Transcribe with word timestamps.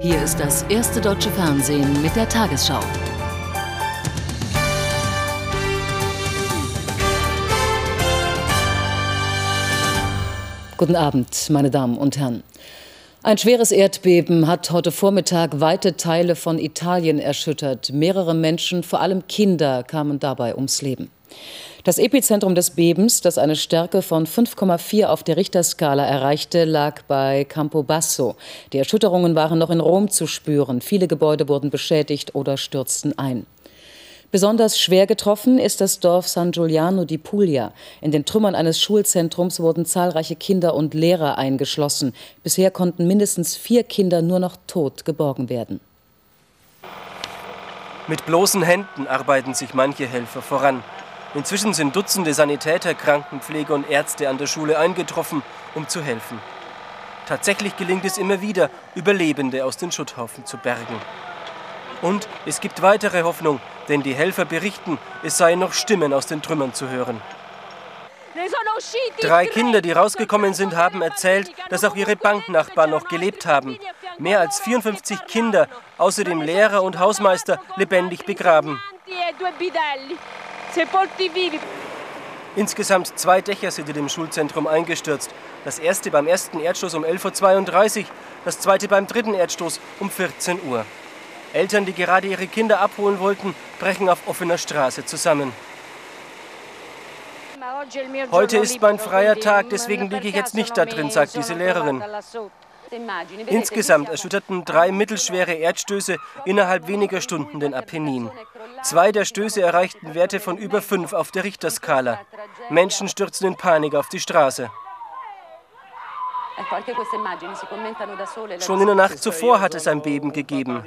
Hier 0.00 0.22
ist 0.22 0.38
das 0.38 0.62
erste 0.64 1.00
deutsche 1.00 1.30
Fernsehen 1.30 2.02
mit 2.02 2.14
der 2.14 2.28
Tagesschau. 2.28 2.80
Guten 10.76 10.96
Abend, 10.96 11.48
meine 11.50 11.70
Damen 11.70 11.96
und 11.96 12.18
Herren. 12.18 12.42
Ein 13.22 13.38
schweres 13.38 13.72
Erdbeben 13.72 14.46
hat 14.46 14.70
heute 14.70 14.92
Vormittag 14.92 15.60
weite 15.60 15.96
Teile 15.96 16.36
von 16.36 16.58
Italien 16.58 17.18
erschüttert. 17.18 17.90
Mehrere 17.92 18.34
Menschen, 18.34 18.82
vor 18.82 19.00
allem 19.00 19.26
Kinder, 19.28 19.82
kamen 19.82 20.18
dabei 20.18 20.54
ums 20.54 20.82
Leben. 20.82 21.10
Das 21.84 21.98
Epizentrum 21.98 22.54
des 22.54 22.70
Bebens, 22.70 23.20
das 23.20 23.36
eine 23.36 23.56
Stärke 23.56 24.00
von 24.00 24.26
5,4 24.26 25.04
auf 25.04 25.22
der 25.22 25.36
Richterskala 25.36 26.06
erreichte, 26.06 26.64
lag 26.64 27.02
bei 27.02 27.44
Campobasso. 27.44 28.36
Die 28.72 28.78
Erschütterungen 28.78 29.34
waren 29.34 29.58
noch 29.58 29.68
in 29.68 29.80
Rom 29.80 30.08
zu 30.08 30.26
spüren. 30.26 30.80
Viele 30.80 31.08
Gebäude 31.08 31.46
wurden 31.46 31.68
beschädigt 31.68 32.34
oder 32.34 32.56
stürzten 32.56 33.18
ein. 33.18 33.44
Besonders 34.34 34.80
schwer 34.80 35.06
getroffen 35.06 35.58
ist 35.58 35.80
das 35.80 36.00
Dorf 36.00 36.26
San 36.26 36.52
Giuliano 36.52 37.04
di 37.04 37.18
Puglia. 37.18 37.72
In 38.00 38.10
den 38.10 38.24
Trümmern 38.24 38.54
eines 38.54 38.80
Schulzentrums 38.80 39.60
wurden 39.60 39.84
zahlreiche 39.84 40.36
Kinder 40.36 40.74
und 40.74 40.94
Lehrer 40.94 41.38
eingeschlossen. 41.38 42.14
Bisher 42.42 42.70
konnten 42.70 43.06
mindestens 43.06 43.56
vier 43.56 43.84
Kinder 43.84 44.22
nur 44.22 44.38
noch 44.38 44.56
tot 44.66 45.04
geborgen 45.04 45.50
werden. 45.50 45.80
Mit 48.08 48.26
bloßen 48.26 48.62
Händen 48.62 49.06
arbeiten 49.06 49.54
sich 49.54 49.72
manche 49.72 50.06
Helfer 50.06 50.42
voran. 50.42 50.82
Inzwischen 51.34 51.74
sind 51.74 51.96
Dutzende 51.96 52.32
Sanitäter, 52.32 52.94
Krankenpfleger 52.94 53.74
und 53.74 53.90
Ärzte 53.90 54.28
an 54.28 54.38
der 54.38 54.46
Schule 54.46 54.78
eingetroffen, 54.78 55.42
um 55.74 55.88
zu 55.88 56.00
helfen. 56.00 56.38
Tatsächlich 57.26 57.76
gelingt 57.76 58.04
es 58.04 58.18
immer 58.18 58.40
wieder, 58.40 58.70
Überlebende 58.94 59.64
aus 59.64 59.76
den 59.76 59.90
Schutthaufen 59.90 60.46
zu 60.46 60.58
bergen. 60.58 61.00
Und 62.02 62.28
es 62.46 62.60
gibt 62.60 62.82
weitere 62.82 63.22
Hoffnung, 63.22 63.60
denn 63.88 64.02
die 64.02 64.14
Helfer 64.14 64.44
berichten, 64.44 64.98
es 65.24 65.36
seien 65.36 65.58
noch 65.58 65.72
Stimmen 65.72 66.12
aus 66.12 66.26
den 66.26 66.40
Trümmern 66.40 66.72
zu 66.72 66.88
hören. 66.88 67.20
Drei 69.20 69.46
Kinder, 69.46 69.80
die 69.80 69.92
rausgekommen 69.92 70.54
sind, 70.54 70.76
haben 70.76 71.02
erzählt, 71.02 71.50
dass 71.70 71.84
auch 71.84 71.96
ihre 71.96 72.14
Banknachbarn 72.14 72.90
noch 72.90 73.08
gelebt 73.08 73.46
haben. 73.46 73.78
Mehr 74.18 74.40
als 74.40 74.60
54 74.60 75.26
Kinder, 75.26 75.68
außerdem 75.98 76.42
Lehrer 76.42 76.82
und 76.82 76.98
Hausmeister, 76.98 77.60
lebendig 77.76 78.24
begraben. 78.24 78.80
Insgesamt 82.56 83.18
zwei 83.18 83.40
Dächer 83.40 83.70
sind 83.70 83.88
in 83.88 83.94
dem 83.94 84.08
Schulzentrum 84.08 84.66
eingestürzt. 84.66 85.30
Das 85.64 85.78
erste 85.78 86.10
beim 86.10 86.26
ersten 86.26 86.60
Erdstoß 86.60 86.94
um 86.94 87.04
11.32 87.04 88.00
Uhr, 88.00 88.06
das 88.44 88.60
zweite 88.60 88.88
beim 88.88 89.06
dritten 89.06 89.34
Erdstoß 89.34 89.80
um 90.00 90.10
14 90.10 90.60
Uhr. 90.64 90.84
Eltern, 91.52 91.84
die 91.84 91.92
gerade 91.92 92.26
ihre 92.26 92.46
Kinder 92.46 92.80
abholen 92.80 93.18
wollten, 93.20 93.54
brechen 93.78 94.08
auf 94.08 94.26
offener 94.26 94.58
Straße 94.58 95.04
zusammen. 95.04 95.52
Heute 98.30 98.58
ist 98.58 98.80
mein 98.80 98.98
freier 98.98 99.38
Tag, 99.38 99.70
deswegen 99.70 100.10
liege 100.10 100.28
ich 100.28 100.34
jetzt 100.34 100.54
nicht 100.54 100.76
da 100.76 100.84
drin, 100.84 101.10
sagt 101.10 101.36
diese 101.36 101.54
Lehrerin. 101.54 102.02
Insgesamt 103.46 104.08
erschütterten 104.08 104.64
drei 104.64 104.92
mittelschwere 104.92 105.52
Erdstöße 105.52 106.16
innerhalb 106.44 106.86
weniger 106.86 107.20
Stunden 107.20 107.60
den 107.60 107.74
Apennin. 107.74 108.30
Zwei 108.82 109.12
der 109.12 109.24
Stöße 109.24 109.62
erreichten 109.62 110.14
Werte 110.14 110.40
von 110.40 110.58
über 110.58 110.82
fünf 110.82 111.12
auf 111.12 111.30
der 111.30 111.44
Richterskala. 111.44 112.20
Menschen 112.70 113.08
stürzten 113.08 113.48
in 113.48 113.56
Panik 113.56 113.94
auf 113.94 114.08
die 114.08 114.20
Straße. 114.20 114.70
Schon 118.60 118.80
in 118.80 118.86
der 118.86 118.94
Nacht 118.94 119.18
zuvor 119.18 119.60
hat 119.60 119.74
es 119.74 119.86
ein 119.88 120.02
Beben 120.02 120.32
gegeben. 120.32 120.82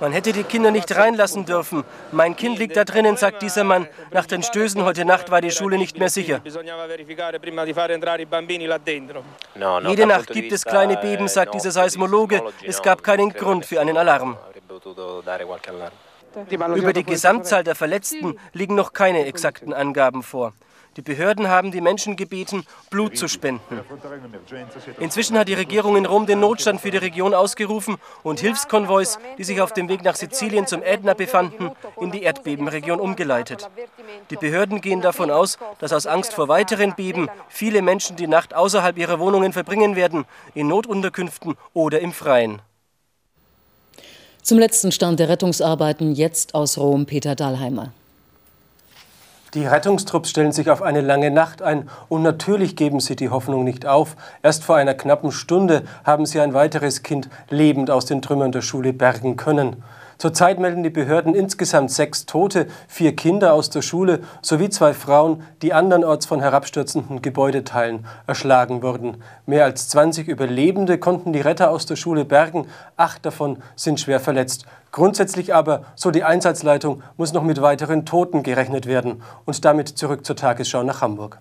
Man 0.00 0.12
hätte 0.12 0.32
die 0.32 0.44
Kinder 0.44 0.70
nicht 0.70 0.94
reinlassen 0.96 1.44
dürfen. 1.44 1.84
Mein 2.10 2.34
Kind 2.34 2.58
liegt 2.58 2.76
da 2.76 2.84
drinnen, 2.84 3.18
sagt 3.18 3.42
dieser 3.42 3.64
Mann. 3.64 3.86
Nach 4.10 4.24
den 4.24 4.42
Stößen 4.42 4.82
heute 4.84 5.04
Nacht 5.04 5.30
war 5.30 5.42
die 5.42 5.50
Schule 5.50 5.76
nicht 5.76 5.98
mehr 5.98 6.08
sicher. 6.08 6.40
Jede 9.86 10.06
Nacht 10.06 10.28
gibt 10.28 10.52
es 10.52 10.64
kleine 10.64 10.96
Beben, 10.96 11.28
sagt 11.28 11.54
dieser 11.54 11.70
Seismologe. 11.70 12.42
Es 12.64 12.80
gab 12.80 13.02
keinen 13.02 13.30
Grund 13.34 13.66
für 13.66 13.80
einen 13.80 13.98
Alarm. 13.98 14.38
Über 16.74 16.92
die 16.92 17.04
Gesamtzahl 17.04 17.64
der 17.64 17.74
Verletzten 17.74 18.38
liegen 18.52 18.76
noch 18.76 18.92
keine 18.92 19.26
exakten 19.26 19.74
Angaben 19.74 20.22
vor. 20.22 20.52
Die 20.96 21.02
Behörden 21.02 21.48
haben 21.48 21.70
die 21.70 21.80
Menschen 21.80 22.16
gebeten, 22.16 22.64
Blut 22.90 23.16
zu 23.16 23.28
spenden. 23.28 23.80
Inzwischen 24.98 25.38
hat 25.38 25.46
die 25.46 25.54
Regierung 25.54 25.96
in 25.96 26.04
Rom 26.04 26.26
den 26.26 26.40
Notstand 26.40 26.80
für 26.80 26.90
die 26.90 26.96
Region 26.96 27.32
ausgerufen 27.32 27.96
und 28.24 28.40
Hilfskonvois, 28.40 29.18
die 29.38 29.44
sich 29.44 29.60
auf 29.60 29.72
dem 29.72 29.88
Weg 29.88 30.02
nach 30.02 30.16
Sizilien 30.16 30.66
zum 30.66 30.82
Ätna 30.82 31.14
befanden, 31.14 31.70
in 32.00 32.10
die 32.10 32.22
Erdbebenregion 32.22 32.98
umgeleitet. 32.98 33.70
Die 34.30 34.36
Behörden 34.36 34.80
gehen 34.80 35.00
davon 35.00 35.30
aus, 35.30 35.58
dass 35.78 35.92
aus 35.92 36.06
Angst 36.06 36.32
vor 36.32 36.48
weiteren 36.48 36.94
Beben 36.96 37.28
viele 37.48 37.82
Menschen 37.82 38.16
die 38.16 38.26
Nacht 38.26 38.52
außerhalb 38.54 38.98
ihrer 38.98 39.20
Wohnungen 39.20 39.52
verbringen 39.52 39.94
werden, 39.94 40.24
in 40.54 40.66
Notunterkünften 40.66 41.56
oder 41.72 42.00
im 42.00 42.12
Freien. 42.12 42.60
Zum 44.42 44.58
letzten 44.58 44.90
Stand 44.90 45.20
der 45.20 45.28
Rettungsarbeiten 45.28 46.14
jetzt 46.14 46.54
aus 46.54 46.78
Rom 46.78 47.06
Peter 47.06 47.36
Dahlheimer. 47.36 47.92
Die 49.54 49.66
Rettungstrupps 49.66 50.30
stellen 50.30 50.52
sich 50.52 50.70
auf 50.70 50.80
eine 50.80 51.00
lange 51.00 51.32
Nacht 51.32 51.60
ein 51.60 51.88
und 52.08 52.22
natürlich 52.22 52.76
geben 52.76 53.00
sie 53.00 53.16
die 53.16 53.30
Hoffnung 53.30 53.64
nicht 53.64 53.84
auf. 53.84 54.14
Erst 54.44 54.62
vor 54.62 54.76
einer 54.76 54.94
knappen 54.94 55.32
Stunde 55.32 55.82
haben 56.04 56.24
sie 56.24 56.40
ein 56.40 56.54
weiteres 56.54 57.02
Kind 57.02 57.28
lebend 57.48 57.90
aus 57.90 58.06
den 58.06 58.22
Trümmern 58.22 58.52
der 58.52 58.62
Schule 58.62 58.92
bergen 58.92 59.36
können. 59.36 59.82
Zurzeit 60.20 60.58
melden 60.58 60.82
die 60.82 60.90
Behörden 60.90 61.34
insgesamt 61.34 61.90
sechs 61.90 62.26
Tote, 62.26 62.66
vier 62.88 63.16
Kinder 63.16 63.54
aus 63.54 63.70
der 63.70 63.80
Schule 63.80 64.20
sowie 64.42 64.68
zwei 64.68 64.92
Frauen, 64.92 65.42
die 65.62 65.72
andernorts 65.72 66.26
von 66.26 66.40
herabstürzenden 66.40 67.22
Gebäudeteilen 67.22 68.04
erschlagen 68.26 68.82
wurden. 68.82 69.22
Mehr 69.46 69.64
als 69.64 69.88
20 69.88 70.28
Überlebende 70.28 70.98
konnten 70.98 71.32
die 71.32 71.40
Retter 71.40 71.70
aus 71.70 71.86
der 71.86 71.96
Schule 71.96 72.26
bergen, 72.26 72.66
acht 72.98 73.24
davon 73.24 73.62
sind 73.76 73.98
schwer 73.98 74.20
verletzt. 74.20 74.66
Grundsätzlich 74.92 75.54
aber, 75.54 75.84
so 75.94 76.10
die 76.10 76.22
Einsatzleitung, 76.22 77.02
muss 77.16 77.32
noch 77.32 77.42
mit 77.42 77.62
weiteren 77.62 78.04
Toten 78.04 78.42
gerechnet 78.42 78.84
werden. 78.84 79.22
Und 79.46 79.64
damit 79.64 79.88
zurück 79.88 80.26
zur 80.26 80.36
Tagesschau 80.36 80.82
nach 80.82 81.00
Hamburg. 81.00 81.38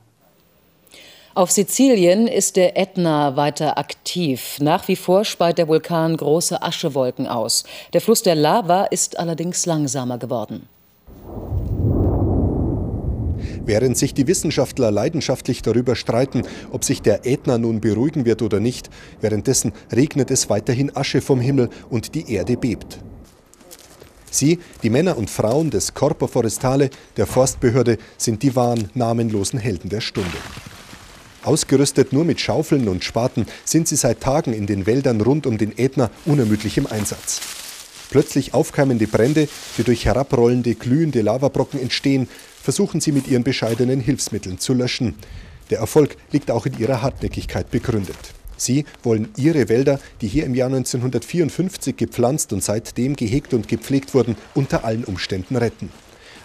Auf 1.40 1.52
Sizilien 1.52 2.28
ist 2.28 2.58
der 2.58 2.78
Ätna 2.78 3.38
weiter 3.38 3.78
aktiv. 3.78 4.58
Nach 4.60 4.90
wie 4.90 4.98
vor 4.98 5.24
speit 5.24 5.58
der 5.58 5.70
Vulkan 5.70 6.18
große 6.18 6.62
Aschewolken 6.62 7.28
aus. 7.28 7.64
Der 7.94 8.02
Fluss 8.02 8.24
der 8.24 8.36
Lava 8.36 8.84
ist 8.84 9.18
allerdings 9.18 9.66
langsamer 9.66 10.18
geworden. 10.18 10.68
Während 13.66 13.98
sich 13.98 14.14
die 14.14 14.28
Wissenschaftler 14.28 14.92
leidenschaftlich 14.92 15.62
darüber 15.62 15.96
streiten, 15.96 16.42
ob 16.74 16.84
sich 16.84 17.02
der 17.02 17.26
Ätna 17.26 17.58
nun 17.58 17.80
beruhigen 17.80 18.26
wird 18.26 18.42
oder 18.42 18.60
nicht, 18.60 18.90
währenddessen 19.22 19.72
regnet 19.96 20.32
es 20.32 20.50
weiterhin 20.50 20.94
Asche 20.94 21.22
vom 21.22 21.40
Himmel 21.40 21.70
und 21.90 22.16
die 22.16 22.34
Erde 22.34 22.58
bebt. 22.58 23.00
Sie, 24.30 24.60
die 24.84 24.90
Männer 24.90 25.18
und 25.18 25.30
Frauen 25.30 25.70
des 25.70 25.94
Corpo 25.94 26.28
Forestale, 26.28 26.90
der 27.16 27.28
Forstbehörde, 27.28 27.98
sind 28.18 28.44
die 28.44 28.58
wahren, 28.58 28.90
namenlosen 28.94 29.58
Helden 29.58 29.88
der 29.90 30.02
Stunde. 30.02 30.38
Ausgerüstet 31.44 32.12
nur 32.12 32.26
mit 32.26 32.42
Schaufeln 32.42 32.88
und 32.90 33.04
Spaten 33.04 33.46
sind 33.64 33.88
sie 33.88 33.96
seit 33.96 34.22
Tagen 34.22 34.54
in 34.54 34.66
den 34.66 34.86
Wäldern 34.86 35.22
rund 35.22 35.48
um 35.48 35.58
den 35.58 35.78
Ätna 35.78 36.10
unermüdlich 36.26 36.78
im 36.78 36.88
Einsatz. 36.88 37.40
Plötzlich 38.10 38.54
aufkeimende 38.54 39.08
Brände, 39.08 39.48
die 39.78 39.84
durch 39.84 40.06
herabrollende, 40.06 40.76
glühende 40.76 41.22
Lavabrocken 41.22 41.80
entstehen, 41.80 42.28
versuchen 42.62 43.00
sie 43.00 43.12
mit 43.12 43.28
ihren 43.28 43.44
bescheidenen 43.44 44.02
Hilfsmitteln 44.02 44.60
zu 44.60 44.74
löschen. 44.74 45.16
Der 45.70 45.80
Erfolg 45.80 46.18
liegt 46.32 46.52
auch 46.52 46.66
in 46.66 46.78
ihrer 46.78 47.02
Hartnäckigkeit 47.02 47.70
begründet. 47.70 48.18
Sie 48.58 48.84
wollen 49.04 49.30
ihre 49.38 49.70
Wälder, 49.70 50.00
die 50.22 50.28
hier 50.28 50.46
im 50.46 50.56
Jahr 50.56 50.68
1954 50.68 51.96
gepflanzt 51.96 52.52
und 52.52 52.64
seitdem 52.64 53.16
gehegt 53.16 53.54
und 53.54 53.68
gepflegt 53.68 54.14
wurden, 54.14 54.36
unter 54.56 54.84
allen 54.84 55.06
Umständen 55.06 55.56
retten 55.56 55.90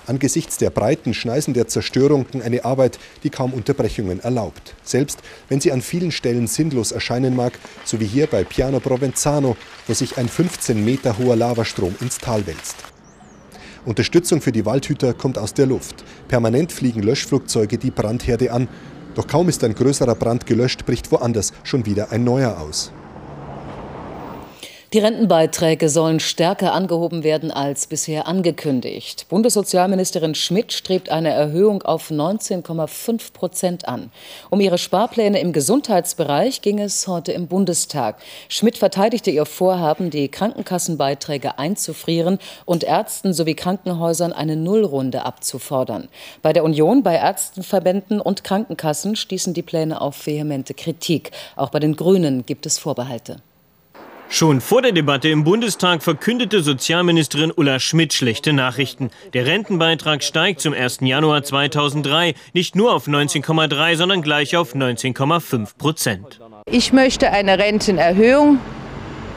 angesichts 0.06 0.56
der 0.56 0.70
breiten 0.70 1.14
Schneisen 1.14 1.54
der 1.54 1.68
Zerstörung 1.68 2.26
eine 2.44 2.64
Arbeit, 2.64 2.98
die 3.22 3.30
kaum 3.30 3.52
Unterbrechungen 3.52 4.20
erlaubt. 4.20 4.74
Selbst 4.82 5.20
wenn 5.48 5.60
sie 5.60 5.72
an 5.72 5.82
vielen 5.82 6.12
Stellen 6.12 6.46
sinnlos 6.46 6.92
erscheinen 6.92 7.36
mag, 7.36 7.58
so 7.84 8.00
wie 8.00 8.06
hier 8.06 8.26
bei 8.26 8.44
Piano 8.44 8.80
Provenzano, 8.80 9.56
wo 9.86 9.94
sich 9.94 10.18
ein 10.18 10.28
15 10.28 10.84
Meter 10.84 11.18
hoher 11.18 11.36
Lavastrom 11.36 11.94
ins 12.00 12.18
Tal 12.18 12.46
wälzt. 12.46 12.76
Unterstützung 13.84 14.40
für 14.40 14.52
die 14.52 14.64
Waldhüter 14.64 15.12
kommt 15.12 15.36
aus 15.36 15.52
der 15.52 15.66
Luft. 15.66 16.04
Permanent 16.28 16.72
fliegen 16.72 17.02
Löschflugzeuge 17.02 17.76
die 17.76 17.90
Brandherde 17.90 18.50
an. 18.50 18.68
Doch 19.14 19.26
kaum 19.26 19.48
ist 19.48 19.62
ein 19.62 19.74
größerer 19.74 20.14
Brand 20.14 20.46
gelöscht, 20.46 20.86
bricht 20.86 21.12
woanders 21.12 21.52
schon 21.62 21.84
wieder 21.84 22.10
ein 22.10 22.24
neuer 22.24 22.58
aus. 22.58 22.92
Die 24.94 25.00
Rentenbeiträge 25.00 25.88
sollen 25.88 26.20
stärker 26.20 26.72
angehoben 26.72 27.24
werden 27.24 27.50
als 27.50 27.88
bisher 27.88 28.28
angekündigt. 28.28 29.26
Bundessozialministerin 29.28 30.36
Schmidt 30.36 30.72
strebt 30.72 31.08
eine 31.08 31.30
Erhöhung 31.30 31.82
auf 31.82 32.12
19,5 32.12 33.32
Prozent 33.32 33.88
an. 33.88 34.12
Um 34.50 34.60
ihre 34.60 34.78
Sparpläne 34.78 35.40
im 35.40 35.52
Gesundheitsbereich 35.52 36.62
ging 36.62 36.78
es 36.78 37.08
heute 37.08 37.32
im 37.32 37.48
Bundestag. 37.48 38.18
Schmidt 38.48 38.78
verteidigte 38.78 39.32
ihr 39.32 39.46
Vorhaben, 39.46 40.10
die 40.10 40.28
Krankenkassenbeiträge 40.28 41.58
einzufrieren 41.58 42.38
und 42.64 42.84
Ärzten 42.84 43.32
sowie 43.32 43.56
Krankenhäusern 43.56 44.32
eine 44.32 44.54
Nullrunde 44.54 45.24
abzufordern. 45.26 46.06
Bei 46.40 46.52
der 46.52 46.62
Union, 46.62 47.02
bei 47.02 47.16
Ärztenverbänden 47.16 48.20
und 48.20 48.44
Krankenkassen 48.44 49.16
stießen 49.16 49.54
die 49.54 49.62
Pläne 49.62 50.00
auf 50.00 50.24
vehemente 50.24 50.72
Kritik. 50.72 51.32
Auch 51.56 51.70
bei 51.70 51.80
den 51.80 51.96
Grünen 51.96 52.46
gibt 52.46 52.64
es 52.64 52.78
Vorbehalte. 52.78 53.38
Schon 54.34 54.60
vor 54.60 54.82
der 54.82 54.90
Debatte 54.90 55.28
im 55.28 55.44
Bundestag 55.44 56.02
verkündete 56.02 56.60
Sozialministerin 56.60 57.52
Ulla 57.54 57.78
Schmidt 57.78 58.12
schlechte 58.12 58.52
Nachrichten. 58.52 59.10
Der 59.32 59.46
Rentenbeitrag 59.46 60.24
steigt 60.24 60.60
zum 60.60 60.74
1. 60.74 60.98
Januar 61.02 61.44
2003 61.44 62.34
nicht 62.52 62.74
nur 62.74 62.94
auf 62.94 63.06
19,3, 63.06 63.94
sondern 63.94 64.22
gleich 64.22 64.56
auf 64.56 64.74
19,5 64.74 65.78
Prozent. 65.78 66.40
Ich 66.68 66.92
möchte 66.92 67.30
eine 67.30 67.60
Rentenerhöhung 67.60 68.58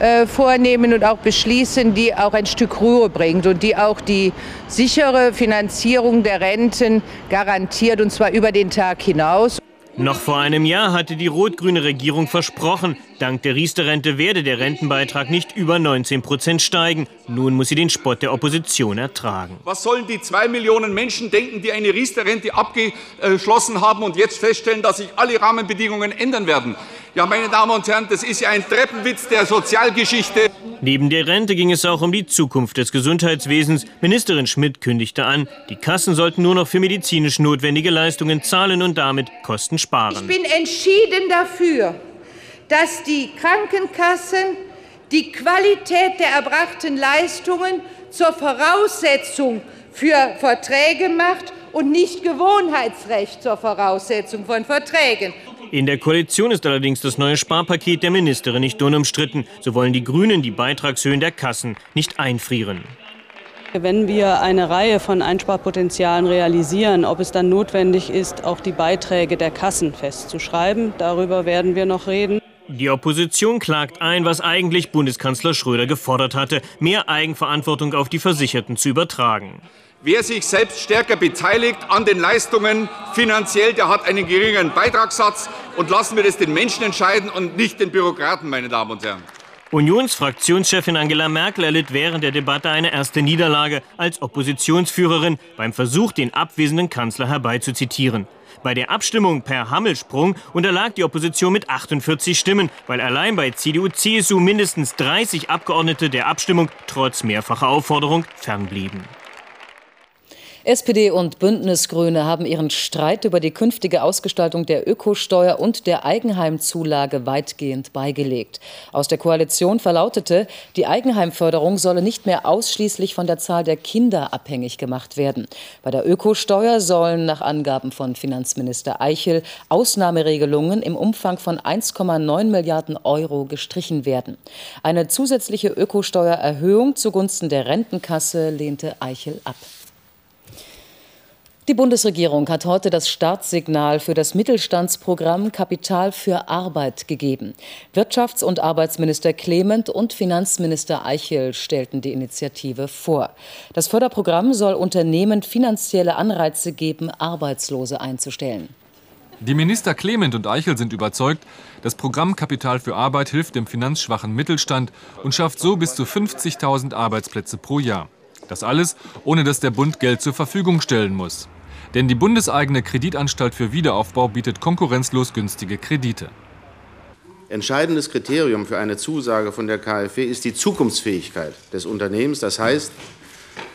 äh, 0.00 0.26
vornehmen 0.26 0.92
und 0.92 1.04
auch 1.04 1.18
beschließen, 1.18 1.94
die 1.94 2.12
auch 2.16 2.32
ein 2.32 2.46
Stück 2.46 2.80
Ruhe 2.80 3.08
bringt 3.08 3.46
und 3.46 3.62
die 3.62 3.76
auch 3.76 4.00
die 4.00 4.32
sichere 4.66 5.32
Finanzierung 5.32 6.24
der 6.24 6.40
Renten 6.40 7.02
garantiert, 7.30 8.00
und 8.00 8.10
zwar 8.10 8.32
über 8.32 8.50
den 8.50 8.68
Tag 8.68 9.00
hinaus. 9.00 9.60
Noch 10.00 10.20
vor 10.20 10.38
einem 10.38 10.64
Jahr 10.64 10.92
hatte 10.92 11.16
die 11.16 11.26
rot-grüne 11.26 11.82
Regierung 11.82 12.28
versprochen, 12.28 12.96
dank 13.18 13.42
der 13.42 13.56
Riester-Rente 13.56 14.16
werde 14.16 14.44
der 14.44 14.60
Rentenbeitrag 14.60 15.28
nicht 15.28 15.56
über 15.56 15.80
19 15.80 16.22
Prozent 16.22 16.62
steigen. 16.62 17.08
Nun 17.26 17.54
muss 17.54 17.70
sie 17.70 17.74
den 17.74 17.90
Spott 17.90 18.22
der 18.22 18.32
Opposition 18.32 18.96
ertragen. 18.96 19.56
Was 19.64 19.82
sollen 19.82 20.06
die 20.06 20.20
zwei 20.20 20.46
Millionen 20.46 20.94
Menschen 20.94 21.32
denken, 21.32 21.62
die 21.62 21.72
eine 21.72 21.92
Riester-Rente 21.92 22.54
abgeschlossen 22.54 23.80
haben 23.80 24.04
und 24.04 24.16
jetzt 24.16 24.38
feststellen, 24.38 24.82
dass 24.82 24.98
sich 24.98 25.08
alle 25.16 25.40
Rahmenbedingungen 25.40 26.12
ändern 26.12 26.46
werden? 26.46 26.76
Ja, 27.14 27.26
meine 27.26 27.48
Damen 27.48 27.72
und 27.72 27.86
Herren, 27.88 28.06
das 28.08 28.22
ist 28.22 28.40
ja 28.40 28.50
ein 28.50 28.64
Treppenwitz 28.66 29.28
der 29.28 29.46
Sozialgeschichte. 29.46 30.50
Neben 30.80 31.10
der 31.10 31.26
Rente 31.26 31.56
ging 31.56 31.72
es 31.72 31.84
auch 31.84 32.02
um 32.02 32.12
die 32.12 32.26
Zukunft 32.26 32.76
des 32.76 32.92
Gesundheitswesens. 32.92 33.86
Ministerin 34.00 34.46
Schmidt 34.46 34.80
kündigte 34.80 35.24
an, 35.24 35.48
die 35.68 35.76
Kassen 35.76 36.14
sollten 36.14 36.42
nur 36.42 36.54
noch 36.54 36.68
für 36.68 36.80
medizinisch 36.80 37.38
notwendige 37.38 37.90
Leistungen 37.90 38.42
zahlen 38.42 38.82
und 38.82 38.98
damit 38.98 39.30
Kosten 39.42 39.78
sparen. 39.78 40.14
Ich 40.14 40.26
bin 40.26 40.44
entschieden 40.44 41.28
dafür, 41.28 41.94
dass 42.68 43.02
die 43.02 43.30
Krankenkassen 43.40 44.56
die 45.10 45.32
Qualität 45.32 46.20
der 46.20 46.28
erbrachten 46.36 46.96
Leistungen 46.96 47.80
zur 48.10 48.32
Voraussetzung 48.32 49.62
für 49.92 50.36
Verträge 50.38 51.08
macht 51.08 51.52
und 51.72 51.90
nicht 51.90 52.22
Gewohnheitsrecht 52.22 53.42
zur 53.42 53.56
Voraussetzung 53.56 54.44
von 54.44 54.64
Verträgen. 54.64 55.32
In 55.70 55.84
der 55.84 55.98
Koalition 55.98 56.50
ist 56.50 56.64
allerdings 56.64 57.02
das 57.02 57.18
neue 57.18 57.36
Sparpaket 57.36 58.02
der 58.02 58.10
Ministerin 58.10 58.60
nicht 58.60 58.80
unumstritten. 58.80 59.44
So 59.60 59.74
wollen 59.74 59.92
die 59.92 60.02
Grünen 60.02 60.40
die 60.40 60.50
Beitragshöhen 60.50 61.20
der 61.20 61.30
Kassen 61.30 61.76
nicht 61.94 62.18
einfrieren. 62.18 62.84
Wenn 63.74 64.08
wir 64.08 64.40
eine 64.40 64.70
Reihe 64.70 64.98
von 64.98 65.20
Einsparpotenzialen 65.20 66.26
realisieren, 66.26 67.04
ob 67.04 67.20
es 67.20 67.32
dann 67.32 67.50
notwendig 67.50 68.08
ist, 68.08 68.44
auch 68.44 68.60
die 68.60 68.72
Beiträge 68.72 69.36
der 69.36 69.50
Kassen 69.50 69.92
festzuschreiben, 69.92 70.94
darüber 70.96 71.44
werden 71.44 71.74
wir 71.74 71.84
noch 71.84 72.06
reden. 72.06 72.40
Die 72.68 72.88
Opposition 72.88 73.58
klagt 73.58 74.00
ein, 74.00 74.24
was 74.24 74.40
eigentlich 74.40 74.90
Bundeskanzler 74.90 75.52
Schröder 75.52 75.86
gefordert 75.86 76.34
hatte, 76.34 76.62
mehr 76.80 77.10
Eigenverantwortung 77.10 77.92
auf 77.92 78.08
die 78.08 78.18
Versicherten 78.18 78.78
zu 78.78 78.88
übertragen. 78.88 79.60
Wer 80.00 80.22
sich 80.22 80.46
selbst 80.46 80.78
stärker 80.80 81.16
beteiligt 81.16 81.78
an 81.88 82.04
den 82.04 82.20
Leistungen 82.20 82.88
finanziell, 83.14 83.72
der 83.72 83.88
hat 83.88 84.04
einen 84.06 84.28
geringeren 84.28 84.72
Beitragssatz. 84.72 85.50
Und 85.76 85.90
lassen 85.90 86.16
wir 86.16 86.22
das 86.22 86.36
den 86.36 86.54
Menschen 86.54 86.84
entscheiden 86.84 87.28
und 87.28 87.56
nicht 87.56 87.80
den 87.80 87.90
Bürokraten, 87.90 88.48
meine 88.48 88.68
Damen 88.68 88.92
und 88.92 89.02
Herren. 89.02 89.24
Unionsfraktionschefin 89.72 90.96
Angela 90.96 91.28
Merkel 91.28 91.64
erlitt 91.64 91.92
während 91.92 92.22
der 92.22 92.30
Debatte 92.30 92.70
eine 92.70 92.92
erste 92.92 93.22
Niederlage 93.22 93.82
als 93.96 94.22
Oppositionsführerin 94.22 95.36
beim 95.56 95.72
Versuch, 95.72 96.12
den 96.12 96.32
abwesenden 96.32 96.90
Kanzler 96.90 97.26
herbeizuzitieren. 97.26 98.28
Bei 98.62 98.74
der 98.74 98.90
Abstimmung 98.90 99.42
per 99.42 99.68
Hammelsprung 99.68 100.36
unterlag 100.52 100.94
die 100.94 101.04
Opposition 101.04 101.52
mit 101.52 101.68
48 101.68 102.38
Stimmen, 102.38 102.70
weil 102.86 103.00
allein 103.00 103.34
bei 103.34 103.50
CDU-CSU 103.50 104.38
mindestens 104.38 104.94
30 104.94 105.50
Abgeordnete 105.50 106.08
der 106.08 106.28
Abstimmung 106.28 106.70
trotz 106.86 107.24
mehrfacher 107.24 107.68
Aufforderung 107.68 108.24
fernblieben. 108.36 109.02
SPD 110.68 111.10
und 111.10 111.38
Bündnisgrüne 111.38 112.26
haben 112.26 112.44
ihren 112.44 112.68
Streit 112.68 113.24
über 113.24 113.40
die 113.40 113.52
künftige 113.52 114.02
Ausgestaltung 114.02 114.66
der 114.66 114.86
Ökosteuer 114.86 115.58
und 115.58 115.86
der 115.86 116.04
Eigenheimzulage 116.04 117.24
weitgehend 117.24 117.94
beigelegt. 117.94 118.60
Aus 118.92 119.08
der 119.08 119.16
Koalition 119.16 119.80
verlautete, 119.80 120.46
die 120.76 120.86
Eigenheimförderung 120.86 121.78
solle 121.78 122.02
nicht 122.02 122.26
mehr 122.26 122.44
ausschließlich 122.44 123.14
von 123.14 123.26
der 123.26 123.38
Zahl 123.38 123.64
der 123.64 123.78
Kinder 123.78 124.34
abhängig 124.34 124.76
gemacht 124.76 125.16
werden. 125.16 125.46
Bei 125.82 125.90
der 125.90 126.06
Ökosteuer 126.06 126.82
sollen 126.82 127.24
nach 127.24 127.40
Angaben 127.40 127.90
von 127.90 128.14
Finanzminister 128.14 129.00
Eichel 129.00 129.44
Ausnahmeregelungen 129.70 130.82
im 130.82 130.96
Umfang 130.96 131.38
von 131.38 131.58
1,9 131.58 132.44
Milliarden 132.44 132.98
Euro 133.04 133.46
gestrichen 133.46 134.04
werden. 134.04 134.36
Eine 134.82 135.08
zusätzliche 135.08 135.68
Ökosteuererhöhung 135.68 136.94
zugunsten 136.94 137.48
der 137.48 137.64
Rentenkasse 137.64 138.50
lehnte 138.50 138.96
Eichel 139.00 139.40
ab. 139.44 139.56
Die 141.68 141.74
Bundesregierung 141.74 142.48
hat 142.48 142.64
heute 142.64 142.88
das 142.88 143.10
Startsignal 143.10 144.00
für 144.00 144.14
das 144.14 144.34
Mittelstandsprogramm 144.34 145.52
Kapital 145.52 146.12
für 146.12 146.48
Arbeit 146.48 147.08
gegeben. 147.08 147.52
Wirtschafts- 147.94 148.42
und 148.42 148.58
Arbeitsminister 148.58 149.34
Clement 149.34 149.90
und 149.90 150.14
Finanzminister 150.14 151.04
Eichel 151.04 151.52
stellten 151.52 152.00
die 152.00 152.14
Initiative 152.14 152.88
vor. 152.88 153.34
Das 153.74 153.86
Förderprogramm 153.86 154.54
soll 154.54 154.72
Unternehmen 154.72 155.42
finanzielle 155.42 156.16
Anreize 156.16 156.72
geben, 156.72 157.10
Arbeitslose 157.10 158.00
einzustellen. 158.00 158.70
Die 159.40 159.52
Minister 159.52 159.92
Clement 159.92 160.34
und 160.34 160.46
Eichel 160.46 160.78
sind 160.78 160.94
überzeugt, 160.94 161.44
das 161.82 161.94
Programm 161.96 162.34
Kapital 162.34 162.80
für 162.80 162.96
Arbeit 162.96 163.28
hilft 163.28 163.56
dem 163.56 163.66
finanzschwachen 163.66 164.32
Mittelstand 164.34 164.90
und 165.22 165.34
schafft 165.34 165.58
so 165.58 165.76
bis 165.76 165.94
zu 165.94 166.04
50.000 166.04 166.94
Arbeitsplätze 166.94 167.58
pro 167.58 167.78
Jahr. 167.78 168.08
Das 168.48 168.62
alles, 168.62 168.96
ohne 169.26 169.44
dass 169.44 169.60
der 169.60 169.70
Bund 169.70 170.00
Geld 170.00 170.22
zur 170.22 170.32
Verfügung 170.32 170.80
stellen 170.80 171.14
muss. 171.14 171.46
Denn 171.94 172.08
die 172.08 172.14
bundeseigene 172.14 172.82
Kreditanstalt 172.82 173.54
für 173.54 173.72
Wiederaufbau 173.72 174.28
bietet 174.28 174.60
konkurrenzlos 174.60 175.32
günstige 175.32 175.78
Kredite. 175.78 176.30
Entscheidendes 177.48 178.10
Kriterium 178.10 178.66
für 178.66 178.76
eine 178.76 178.98
Zusage 178.98 179.52
von 179.52 179.66
der 179.66 179.78
KfW 179.78 180.24
ist 180.24 180.44
die 180.44 180.52
Zukunftsfähigkeit 180.52 181.54
des 181.72 181.86
Unternehmens. 181.86 182.40
Das 182.40 182.58
heißt, 182.58 182.92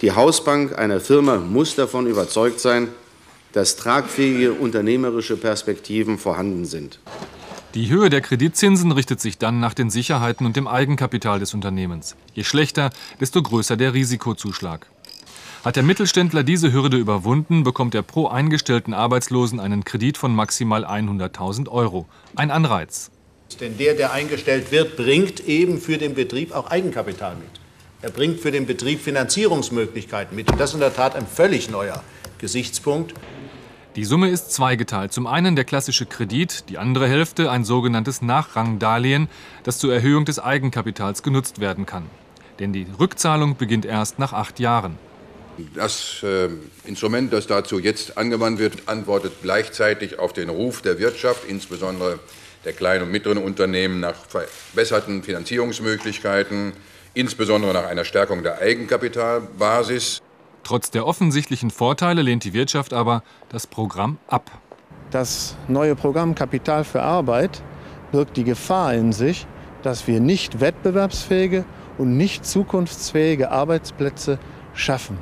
die 0.01 0.11
Hausbank 0.11 0.77
einer 0.77 0.99
Firma 0.99 1.37
muss 1.37 1.75
davon 1.75 2.05
überzeugt 2.05 2.59
sein, 2.59 2.89
dass 3.51 3.75
tragfähige 3.75 4.53
unternehmerische 4.53 5.37
Perspektiven 5.37 6.19
vorhanden 6.19 6.65
sind. 6.65 6.99
Die 7.73 7.89
Höhe 7.89 8.11
der 8.11 8.21
Kreditzinsen 8.21 8.91
richtet 8.91 9.19
sich 9.19 9.39
dann 9.39 9.59
nach 9.59 9.73
den 9.73 9.89
Sicherheiten 9.89 10.45
und 10.45 10.55
dem 10.55 10.67
Eigenkapital 10.67 11.39
des 11.39 11.55
Unternehmens. 11.55 12.15
Je 12.35 12.43
schlechter, 12.43 12.91
desto 13.19 13.41
größer 13.41 13.75
der 13.75 13.95
Risikozuschlag. 13.95 14.87
Hat 15.63 15.77
der 15.77 15.83
Mittelständler 15.83 16.43
diese 16.43 16.73
Hürde 16.73 16.97
überwunden, 16.97 17.63
bekommt 17.63 17.95
er 17.95 18.01
pro 18.01 18.27
eingestellten 18.27 18.93
Arbeitslosen 18.93 19.61
einen 19.61 19.85
Kredit 19.85 20.17
von 20.17 20.35
maximal 20.35 20.83
100.000 20.83 21.69
Euro. 21.69 22.05
Ein 22.35 22.51
Anreiz. 22.51 23.11
Denn 23.61 23.77
der, 23.77 23.93
der 23.93 24.11
eingestellt 24.11 24.73
wird, 24.73 24.97
bringt 24.97 25.47
eben 25.47 25.79
für 25.79 25.97
den 25.97 26.15
Betrieb 26.15 26.53
auch 26.53 26.69
Eigenkapital 26.69 27.35
mit. 27.35 27.61
Er 28.01 28.09
bringt 28.09 28.41
für 28.41 28.51
den 28.51 28.65
Betrieb 28.65 28.99
Finanzierungsmöglichkeiten 28.99 30.35
mit. 30.35 30.51
Und 30.51 30.59
das 30.59 30.71
ist 30.71 30.73
in 30.73 30.81
der 30.81 30.93
Tat 30.93 31.15
ein 31.15 31.25
völlig 31.25 31.69
neuer 31.69 32.03
Gesichtspunkt. 32.39 33.13
Die 33.95 34.03
Summe 34.03 34.27
ist 34.27 34.51
zweigeteilt. 34.51 35.13
Zum 35.13 35.27
einen 35.27 35.55
der 35.55 35.63
klassische 35.63 36.05
Kredit, 36.05 36.65
die 36.67 36.77
andere 36.77 37.07
Hälfte 37.07 37.49
ein 37.49 37.63
sogenanntes 37.63 38.21
Nachrangdarlehen, 38.21 39.29
das 39.63 39.77
zur 39.77 39.93
Erhöhung 39.93 40.25
des 40.25 40.39
Eigenkapitals 40.39 41.23
genutzt 41.23 41.61
werden 41.61 41.85
kann. 41.85 42.07
Denn 42.59 42.73
die 42.73 42.85
Rückzahlung 42.99 43.55
beginnt 43.55 43.85
erst 43.85 44.19
nach 44.19 44.33
acht 44.33 44.59
Jahren. 44.59 44.97
Das 45.75 46.23
äh, 46.23 46.49
Instrument, 46.85 47.31
das 47.31 47.47
dazu 47.47 47.79
jetzt 47.79 48.17
angewandt 48.17 48.59
wird, 48.59 48.87
antwortet 48.87 49.33
gleichzeitig 49.41 50.19
auf 50.19 50.33
den 50.33 50.49
Ruf 50.49 50.81
der 50.81 50.99
Wirtschaft, 50.99 51.43
insbesondere 51.47 52.19
der 52.65 52.73
kleinen 52.73 53.03
und 53.03 53.11
mittleren 53.11 53.43
Unternehmen, 53.43 53.99
nach 53.99 54.15
verbesserten 54.15 55.23
Finanzierungsmöglichkeiten, 55.23 56.73
insbesondere 57.13 57.73
nach 57.73 57.85
einer 57.85 58.05
Stärkung 58.05 58.43
der 58.43 58.59
Eigenkapitalbasis. 58.59 60.21
Trotz 60.63 60.91
der 60.91 61.05
offensichtlichen 61.05 61.71
Vorteile 61.71 62.21
lehnt 62.21 62.45
die 62.45 62.53
Wirtschaft 62.53 62.93
aber 62.93 63.23
das 63.49 63.67
Programm 63.67 64.17
ab. 64.27 64.49
Das 65.11 65.55
neue 65.67 65.95
Programm 65.95 66.35
Kapital 66.35 66.83
für 66.83 67.03
Arbeit 67.03 67.61
birgt 68.11 68.37
die 68.37 68.43
Gefahr 68.43 68.93
in 68.93 69.11
sich, 69.11 69.45
dass 69.83 70.07
wir 70.07 70.19
nicht 70.19 70.61
wettbewerbsfähige 70.61 71.65
und 71.97 72.17
nicht 72.17 72.45
zukunftsfähige 72.45 73.51
Arbeitsplätze 73.51 74.39
schaffen. 74.73 75.17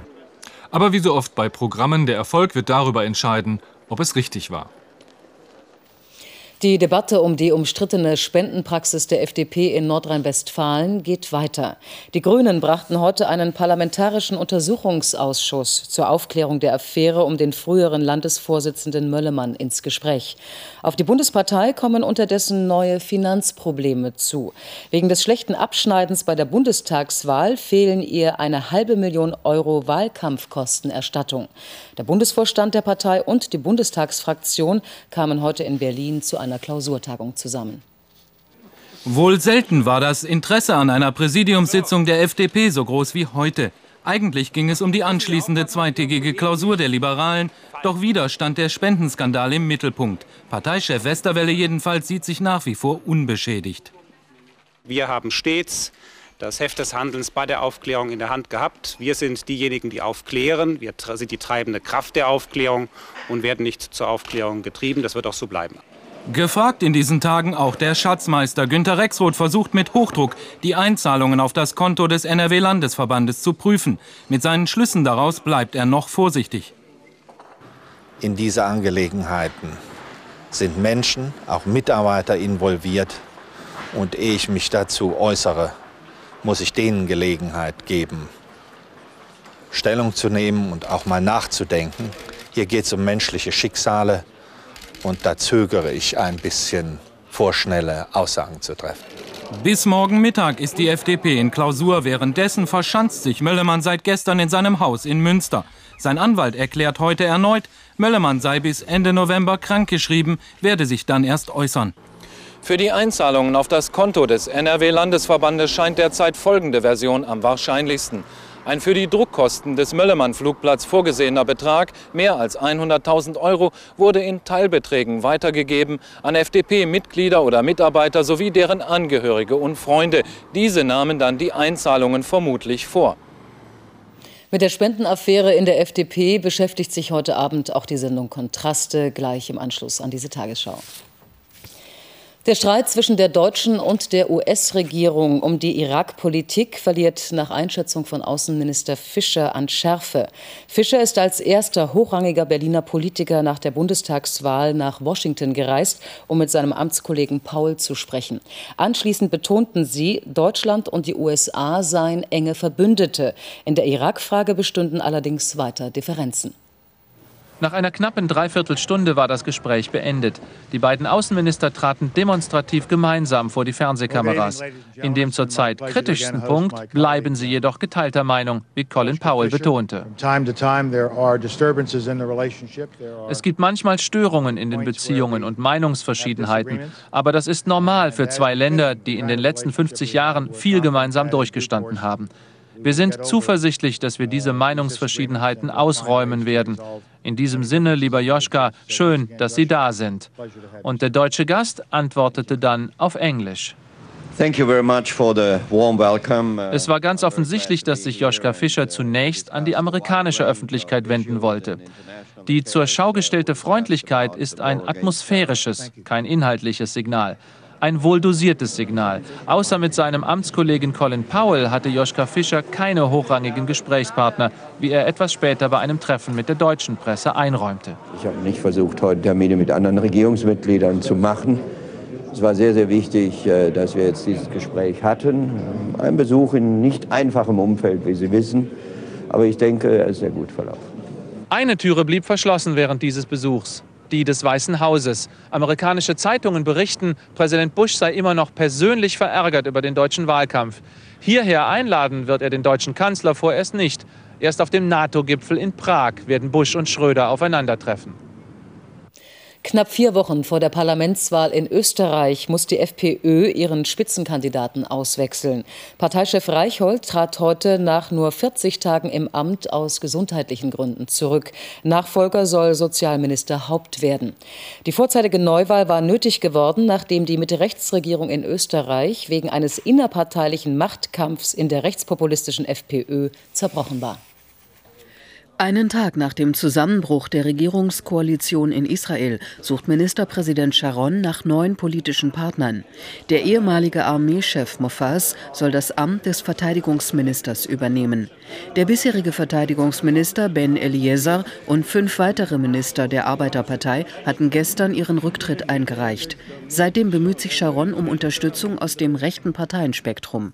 Aber 0.71 0.93
wie 0.93 0.99
so 0.99 1.13
oft 1.13 1.35
bei 1.35 1.49
Programmen, 1.49 2.05
der 2.05 2.15
Erfolg 2.15 2.55
wird 2.55 2.69
darüber 2.69 3.03
entscheiden, 3.03 3.59
ob 3.89 3.99
es 3.99 4.15
richtig 4.15 4.51
war. 4.51 4.69
Die 6.63 6.77
Debatte 6.77 7.21
um 7.23 7.37
die 7.37 7.51
umstrittene 7.51 8.17
Spendenpraxis 8.17 9.07
der 9.07 9.23
FDP 9.23 9.75
in 9.75 9.87
Nordrhein-Westfalen 9.87 11.01
geht 11.01 11.31
weiter. 11.31 11.77
Die 12.13 12.21
Grünen 12.21 12.61
brachten 12.61 12.99
heute 12.99 13.27
einen 13.27 13.51
parlamentarischen 13.51 14.37
Untersuchungsausschuss 14.37 15.89
zur 15.89 16.07
Aufklärung 16.07 16.59
der 16.59 16.75
Affäre 16.75 17.23
um 17.23 17.37
den 17.37 17.51
früheren 17.51 18.03
Landesvorsitzenden 18.03 19.09
Möllemann 19.09 19.55
ins 19.55 19.81
Gespräch. 19.81 20.37
Auf 20.83 20.95
die 20.95 21.03
Bundespartei 21.03 21.73
kommen 21.73 22.03
unterdessen 22.03 22.67
neue 22.67 22.99
Finanzprobleme 22.99 24.13
zu. 24.13 24.53
Wegen 24.91 25.09
des 25.09 25.23
schlechten 25.23 25.55
Abschneidens 25.55 26.25
bei 26.25 26.35
der 26.35 26.45
Bundestagswahl 26.45 27.57
fehlen 27.57 28.03
ihr 28.03 28.39
eine 28.39 28.69
halbe 28.69 28.97
Million 28.97 29.35
Euro 29.43 29.87
Wahlkampfkostenerstattung. 29.87 31.47
Der 31.97 32.03
Bundesvorstand 32.03 32.75
der 32.75 32.83
Partei 32.83 33.23
und 33.23 33.51
die 33.51 33.57
Bundestagsfraktion 33.57 34.83
kamen 35.09 35.41
heute 35.41 35.63
in 35.63 35.79
Berlin 35.79 36.21
zu 36.21 36.37
einer 36.37 36.50
Klausurtagung 36.59 37.35
zusammen. 37.35 37.81
Wohl 39.03 39.41
selten 39.41 39.85
war 39.85 39.99
das 39.99 40.23
Interesse 40.23 40.75
an 40.75 40.89
einer 40.89 41.11
Präsidiumssitzung 41.11 42.05
der 42.05 42.21
FDP 42.21 42.69
so 42.69 42.85
groß 42.85 43.15
wie 43.15 43.25
heute. 43.25 43.71
Eigentlich 44.03 44.53
ging 44.53 44.69
es 44.69 44.81
um 44.81 44.91
die 44.91 45.03
anschließende 45.03 45.65
zweitägige 45.67 46.33
Klausur 46.33 46.77
der 46.77 46.87
Liberalen, 46.87 47.51
doch 47.83 48.01
wieder 48.01 48.29
stand 48.29 48.57
der 48.57 48.69
Spendenskandal 48.69 49.53
im 49.53 49.67
Mittelpunkt. 49.67 50.25
Parteichef 50.49 51.03
Westerwelle 51.03 51.51
jedenfalls 51.51 52.07
sieht 52.07 52.25
sich 52.25 52.41
nach 52.41 52.65
wie 52.65 52.75
vor 52.75 53.01
unbeschädigt. 53.05 53.91
Wir 54.83 55.07
haben 55.07 55.31
stets 55.31 55.91
das 56.41 56.59
Heft 56.59 56.79
des 56.79 56.93
Handelns 56.95 57.29
bei 57.29 57.45
der 57.45 57.61
Aufklärung 57.61 58.09
in 58.09 58.17
der 58.17 58.29
Hand 58.29 58.49
gehabt. 58.49 58.95
Wir 58.97 59.13
sind 59.13 59.47
diejenigen, 59.47 59.91
die 59.91 60.01
aufklären. 60.01 60.81
Wir 60.81 60.93
sind 61.13 61.29
die 61.29 61.37
treibende 61.37 61.79
Kraft 61.79 62.15
der 62.15 62.27
Aufklärung 62.27 62.89
und 63.29 63.43
werden 63.43 63.63
nicht 63.63 63.81
zur 63.81 64.07
Aufklärung 64.07 64.63
getrieben. 64.63 65.03
Das 65.03 65.13
wird 65.13 65.27
auch 65.27 65.33
so 65.33 65.45
bleiben. 65.45 65.75
Gefragt 66.31 66.83
in 66.83 66.93
diesen 66.93 67.19
Tagen 67.19 67.55
auch 67.55 67.75
der 67.75 67.95
Schatzmeister. 67.95 68.67
Günter 68.67 68.97
Rexroth 68.97 69.35
versucht 69.35 69.73
mit 69.73 69.95
Hochdruck, 69.95 70.35
die 70.61 70.75
Einzahlungen 70.75 71.39
auf 71.39 71.51
das 71.51 71.75
Konto 71.75 72.07
des 72.07 72.25
NRW-Landesverbandes 72.25 73.41
zu 73.41 73.53
prüfen. 73.53 73.97
Mit 74.29 74.43
seinen 74.43 74.67
Schlüssen 74.67 75.03
daraus 75.03 75.39
bleibt 75.39 75.75
er 75.75 75.85
noch 75.85 76.09
vorsichtig. 76.09 76.73
In 78.21 78.35
diese 78.35 78.65
Angelegenheiten 78.65 79.69
sind 80.51 80.77
Menschen, 80.77 81.33
auch 81.47 81.65
Mitarbeiter 81.65 82.37
involviert. 82.37 83.15
Und 83.93 84.17
ehe 84.17 84.35
ich 84.35 84.47
mich 84.47 84.69
dazu 84.69 85.17
äußere, 85.19 85.73
muss 86.43 86.61
ich 86.61 86.71
denen 86.71 87.07
Gelegenheit 87.07 87.87
geben, 87.87 88.29
Stellung 89.71 90.13
zu 90.13 90.29
nehmen 90.29 90.71
und 90.71 90.87
auch 90.87 91.05
mal 91.05 91.19
nachzudenken. 91.19 92.09
Hier 92.51 92.67
geht 92.67 92.85
es 92.85 92.93
um 92.93 93.03
menschliche 93.03 93.51
Schicksale 93.51 94.23
und 95.03 95.25
da 95.25 95.37
zögere 95.37 95.91
ich 95.91 96.17
ein 96.17 96.37
bisschen, 96.37 96.99
vorschnelle 97.29 98.07
Aussagen 98.13 98.61
zu 98.61 98.75
treffen. 98.75 99.03
Bis 99.63 99.85
morgen 99.85 100.21
Mittag 100.21 100.59
ist 100.59 100.77
die 100.77 100.87
FDP 100.87 101.37
in 101.37 101.51
Klausur. 101.51 102.03
Währenddessen 102.03 102.67
verschanzt 102.67 103.23
sich 103.23 103.41
Möllemann 103.41 103.81
seit 103.81 104.03
gestern 104.03 104.39
in 104.39 104.49
seinem 104.49 104.79
Haus 104.79 105.05
in 105.05 105.19
Münster. 105.19 105.65
Sein 105.97 106.17
Anwalt 106.17 106.55
erklärt 106.55 106.99
heute 106.99 107.25
erneut, 107.25 107.65
Möllemann 107.97 108.39
sei 108.39 108.59
bis 108.59 108.81
Ende 108.81 109.13
November 109.13 109.57
krankgeschrieben, 109.57 110.39
werde 110.61 110.85
sich 110.85 111.05
dann 111.05 111.23
erst 111.23 111.51
äußern. 111.51 111.93
Für 112.63 112.77
die 112.77 112.91
Einzahlungen 112.91 113.55
auf 113.55 113.67
das 113.67 113.91
Konto 113.91 114.25
des 114.25 114.47
NRW-Landesverbandes 114.47 115.69
scheint 115.69 115.97
derzeit 115.97 116.37
folgende 116.37 116.81
Version 116.81 117.25
am 117.25 117.43
wahrscheinlichsten. 117.43 118.23
Ein 118.63 118.79
für 118.79 118.93
die 118.93 119.07
Druckkosten 119.07 119.75
des 119.75 119.91
Möllemann-Flugplatz 119.95 120.85
vorgesehener 120.85 121.45
Betrag, 121.45 121.93
mehr 122.13 122.35
als 122.35 122.59
100.000 122.59 123.37
Euro, 123.37 123.71
wurde 123.97 124.21
in 124.21 124.43
Teilbeträgen 124.43 125.23
weitergegeben 125.23 125.99
an 126.21 126.35
FDP-Mitglieder 126.35 127.41
oder 127.41 127.63
Mitarbeiter 127.63 128.23
sowie 128.23 128.51
deren 128.51 128.83
Angehörige 128.83 129.55
und 129.55 129.77
Freunde. 129.77 130.21
Diese 130.53 130.83
nahmen 130.83 131.17
dann 131.17 131.39
die 131.39 131.53
Einzahlungen 131.53 132.21
vermutlich 132.21 132.85
vor. 132.85 133.17
Mit 134.51 134.61
der 134.61 134.69
Spendenaffäre 134.69 135.55
in 135.55 135.65
der 135.65 135.79
FDP 135.79 136.37
beschäftigt 136.37 136.91
sich 136.91 137.09
heute 137.09 137.37
Abend 137.37 137.73
auch 137.75 137.87
die 137.87 137.97
Sendung 137.97 138.29
Kontraste 138.29 139.09
gleich 139.09 139.49
im 139.49 139.57
Anschluss 139.57 140.01
an 140.01 140.11
diese 140.11 140.29
Tagesschau. 140.29 140.77
Der 142.47 142.55
Streit 142.55 142.89
zwischen 142.89 143.17
der 143.17 143.29
deutschen 143.29 143.79
und 143.79 144.13
der 144.13 144.31
US-Regierung 144.31 145.43
um 145.43 145.59
die 145.59 145.79
Irak-Politik 145.79 146.79
verliert 146.79 147.31
nach 147.33 147.51
Einschätzung 147.51 148.03
von 148.03 148.23
Außenminister 148.23 148.97
Fischer 148.97 149.55
an 149.55 149.69
Schärfe. 149.69 150.27
Fischer 150.67 151.03
ist 151.03 151.19
als 151.19 151.39
erster 151.39 151.93
hochrangiger 151.93 152.45
Berliner 152.45 152.81
Politiker 152.81 153.43
nach 153.43 153.59
der 153.59 153.69
Bundestagswahl 153.69 154.73
nach 154.73 155.01
Washington 155.01 155.53
gereist, 155.53 156.01
um 156.25 156.39
mit 156.39 156.49
seinem 156.49 156.73
Amtskollegen 156.73 157.41
Paul 157.41 157.77
zu 157.77 157.93
sprechen. 157.93 158.41
Anschließend 158.75 159.29
betonten 159.29 159.85
sie, 159.85 160.23
Deutschland 160.25 160.89
und 160.89 161.05
die 161.05 161.13
USA 161.13 161.83
seien 161.83 162.23
enge 162.31 162.55
Verbündete. 162.55 163.35
In 163.65 163.75
der 163.75 163.85
Irak-Frage 163.85 164.55
bestünden 164.55 164.99
allerdings 164.99 165.57
weiter 165.57 165.91
Differenzen. 165.91 166.55
Nach 167.61 167.73
einer 167.73 167.91
knappen 167.91 168.27
Dreiviertelstunde 168.27 169.15
war 169.15 169.27
das 169.27 169.43
Gespräch 169.43 169.91
beendet. 169.91 170.41
Die 170.71 170.79
beiden 170.79 171.05
Außenminister 171.05 171.71
traten 171.71 172.11
demonstrativ 172.11 172.87
gemeinsam 172.87 173.51
vor 173.51 173.65
die 173.65 173.71
Fernsehkameras. 173.71 174.61
In 174.95 175.13
dem 175.13 175.31
zurzeit 175.31 175.79
kritischsten 175.79 176.41
Punkt 176.41 176.89
bleiben 176.89 177.35
sie 177.35 177.47
jedoch 177.47 177.77
geteilter 177.77 178.23
Meinung, 178.23 178.63
wie 178.73 178.83
Colin 178.85 179.19
Powell 179.19 179.51
betonte. 179.51 180.07
Es 183.29 183.41
gibt 183.43 183.59
manchmal 183.59 183.99
Störungen 183.99 184.57
in 184.57 184.71
den 184.71 184.83
Beziehungen 184.83 185.43
und 185.43 185.59
Meinungsverschiedenheiten, 185.59 186.79
aber 187.11 187.31
das 187.31 187.45
ist 187.45 187.67
normal 187.67 188.11
für 188.11 188.27
zwei 188.27 188.55
Länder, 188.55 188.95
die 188.95 189.19
in 189.19 189.27
den 189.27 189.37
letzten 189.37 189.71
50 189.71 190.13
Jahren 190.13 190.51
viel 190.51 190.81
gemeinsam 190.81 191.29
durchgestanden 191.29 192.01
haben. 192.01 192.27
Wir 192.83 192.93
sind 192.93 193.25
zuversichtlich, 193.25 193.99
dass 193.99 194.19
wir 194.19 194.27
diese 194.27 194.53
Meinungsverschiedenheiten 194.53 195.69
ausräumen 195.69 196.45
werden. 196.45 196.77
In 197.23 197.35
diesem 197.35 197.63
Sinne, 197.63 197.95
lieber 197.95 198.19
Joschka, 198.19 198.71
schön, 198.87 199.29
dass 199.37 199.55
Sie 199.55 199.67
da 199.67 199.93
sind. 199.93 200.31
Und 200.81 201.01
der 201.01 201.11
deutsche 201.11 201.45
Gast 201.45 201.83
antwortete 201.91 202.57
dann 202.57 202.91
auf 202.97 203.15
Englisch. 203.15 203.75
Uh, 204.39 204.45
es 206.71 206.87
war 206.87 206.99
ganz 206.99 207.23
offensichtlich, 207.23 207.83
dass 207.83 208.03
sich 208.03 208.19
Joschka 208.19 208.53
Fischer 208.53 208.87
zunächst 208.87 209.51
an 209.51 209.65
die 209.65 209.75
amerikanische 209.75 210.45
Öffentlichkeit 210.45 211.09
wenden 211.09 211.43
wollte. 211.43 211.77
Die 212.47 212.63
zur 212.63 212.87
Schau 212.87 213.13
gestellte 213.13 213.53
Freundlichkeit 213.53 214.35
ist 214.35 214.61
ein 214.61 214.87
atmosphärisches, 214.87 215.91
kein 216.05 216.25
inhaltliches 216.25 216.93
Signal 216.93 217.37
ein 217.81 218.03
wohldosiertes 218.03 218.75
Signal. 218.75 219.21
Außer 219.47 219.77
mit 219.77 219.93
seinem 219.93 220.23
Amtskollegen 220.23 220.93
Colin 220.93 221.23
Powell 221.23 221.69
hatte 221.69 221.89
Joschka 221.89 222.25
Fischer 222.27 222.61
keine 222.61 223.09
hochrangigen 223.09 223.65
Gesprächspartner, 223.65 224.51
wie 224.79 224.91
er 224.91 225.07
etwas 225.07 225.33
später 225.33 225.67
bei 225.67 225.79
einem 225.79 225.99
Treffen 225.99 226.35
mit 226.35 226.47
der 226.47 226.55
deutschen 226.55 226.95
Presse 226.95 227.35
einräumte. 227.35 227.97
Ich 228.17 228.25
habe 228.25 228.37
nicht 228.43 228.59
versucht, 228.59 229.01
heute 229.01 229.21
Termine 229.21 229.57
mit 229.57 229.71
anderen 229.71 229.97
Regierungsmitgliedern 229.97 231.01
zu 231.01 231.15
machen. 231.15 231.59
Es 232.31 232.41
war 232.41 232.55
sehr, 232.55 232.73
sehr 232.73 232.87
wichtig, 232.87 233.45
äh, 233.45 233.71
dass 233.71 233.95
wir 233.95 234.05
jetzt 234.05 234.25
dieses 234.25 234.49
Gespräch 234.49 235.03
hatten. 235.03 235.51
Ein 235.97 236.15
Besuch 236.15 236.53
in 236.53 236.81
nicht 236.81 237.11
einfachem 237.11 237.59
Umfeld, 237.59 238.05
wie 238.05 238.13
Sie 238.13 238.31
wissen. 238.31 238.71
Aber 239.27 239.45
ich 239.45 239.57
denke, 239.57 239.97
er 239.97 240.07
ist 240.07 240.19
sehr 240.19 240.29
gut 240.29 240.51
verlaufen. 240.51 240.79
Eine 241.49 241.75
Türe 241.75 242.05
blieb 242.05 242.23
verschlossen 242.23 242.75
während 242.77 243.01
dieses 243.01 243.25
Besuchs 243.25 243.83
die 244.11 244.23
des 244.23 244.43
Weißen 244.43 244.79
Hauses. 244.79 245.29
Amerikanische 245.49 246.15
Zeitungen 246.15 246.63
berichten, 246.63 247.15
Präsident 247.35 247.75
Bush 247.75 247.95
sei 247.95 248.13
immer 248.13 248.33
noch 248.33 248.53
persönlich 248.53 249.17
verärgert 249.17 249.67
über 249.67 249.81
den 249.81 249.95
deutschen 249.95 250.27
Wahlkampf. 250.27 250.81
Hierher 251.19 251.67
einladen 251.67 252.27
wird 252.27 252.41
er 252.41 252.49
den 252.49 252.63
deutschen 252.63 252.93
Kanzler 252.93 253.35
vorerst 253.35 253.73
nicht. 253.73 254.05
Erst 254.39 254.61
auf 254.61 254.69
dem 254.69 254.87
NATO-Gipfel 254.87 255.57
in 255.57 255.73
Prag 255.73 256.13
werden 256.25 256.51
Bush 256.51 256.75
und 256.75 256.89
Schröder 256.89 257.29
aufeinandertreffen. 257.29 258.30
Knapp 259.63 259.89
vier 259.89 260.15
Wochen 260.15 260.43
vor 260.43 260.59
der 260.59 260.69
Parlamentswahl 260.69 261.51
in 261.51 261.67
Österreich 261.67 262.49
muss 262.49 262.65
die 262.65 262.79
FPÖ 262.79 263.47
ihren 263.47 263.85
Spitzenkandidaten 263.85 264.85
auswechseln. 264.87 265.65
Parteichef 265.99 266.49
Reichhold 266.49 267.03
trat 267.07 267.39
heute 267.39 267.77
nach 267.77 268.09
nur 268.09 268.31
40 268.31 268.79
Tagen 268.79 269.09
im 269.11 269.29
Amt 269.31 269.71
aus 269.71 270.01
gesundheitlichen 270.01 270.71
Gründen 270.71 271.07
zurück. 271.07 271.51
Nachfolger 271.83 272.47
soll 272.47 272.73
Sozialminister 272.73 273.69
Haupt 273.69 274.01
werden. 274.01 274.35
Die 274.87 274.91
vorzeitige 274.91 275.37
Neuwahl 275.37 275.87
war 275.87 276.01
nötig 276.01 276.41
geworden, 276.41 276.87
nachdem 276.87 277.27
die 277.27 277.37
Mitte-Rechts-Regierung 277.37 278.31
in 278.31 278.43
Österreich 278.43 279.29
wegen 279.29 279.51
eines 279.51 279.77
innerparteilichen 279.77 280.75
Machtkampfs 280.75 281.53
in 281.53 281.69
der 281.69 281.83
rechtspopulistischen 281.83 282.65
FPÖ 282.65 283.29
zerbrochen 283.53 284.01
war. 284.01 284.17
Einen 285.61 285.89
Tag 285.89 286.17
nach 286.17 286.33
dem 286.33 286.55
Zusammenbruch 286.55 287.27
der 287.27 287.45
Regierungskoalition 287.45 288.71
in 288.71 288.83
Israel 288.83 289.37
sucht 289.61 289.87
Ministerpräsident 289.87 290.73
Sharon 290.73 291.21
nach 291.21 291.45
neuen 291.45 291.75
politischen 291.75 292.31
Partnern. 292.31 292.83
Der 293.29 293.43
ehemalige 293.43 294.05
Armeechef 294.05 294.79
Mofaz 294.79 295.35
soll 295.53 295.69
das 295.69 295.95
Amt 295.95 296.25
des 296.25 296.41
Verteidigungsministers 296.41 297.67
übernehmen. 297.67 298.31
Der 298.75 298.85
bisherige 298.85 299.31
Verteidigungsminister 299.31 300.49
Ben 300.49 300.77
Eliezer 300.77 301.45
und 301.67 301.85
fünf 301.85 302.17
weitere 302.17 302.57
Minister 302.57 303.07
der 303.07 303.27
Arbeiterpartei 303.27 304.07
hatten 304.25 304.49
gestern 304.49 304.95
ihren 304.95 305.19
Rücktritt 305.19 305.69
eingereicht. 305.69 306.37
Seitdem 306.69 307.11
bemüht 307.11 307.39
sich 307.39 307.55
Sharon 307.55 307.93
um 307.93 308.09
Unterstützung 308.09 308.79
aus 308.79 308.97
dem 308.97 309.13
rechten 309.13 309.53
Parteienspektrum. 309.53 310.53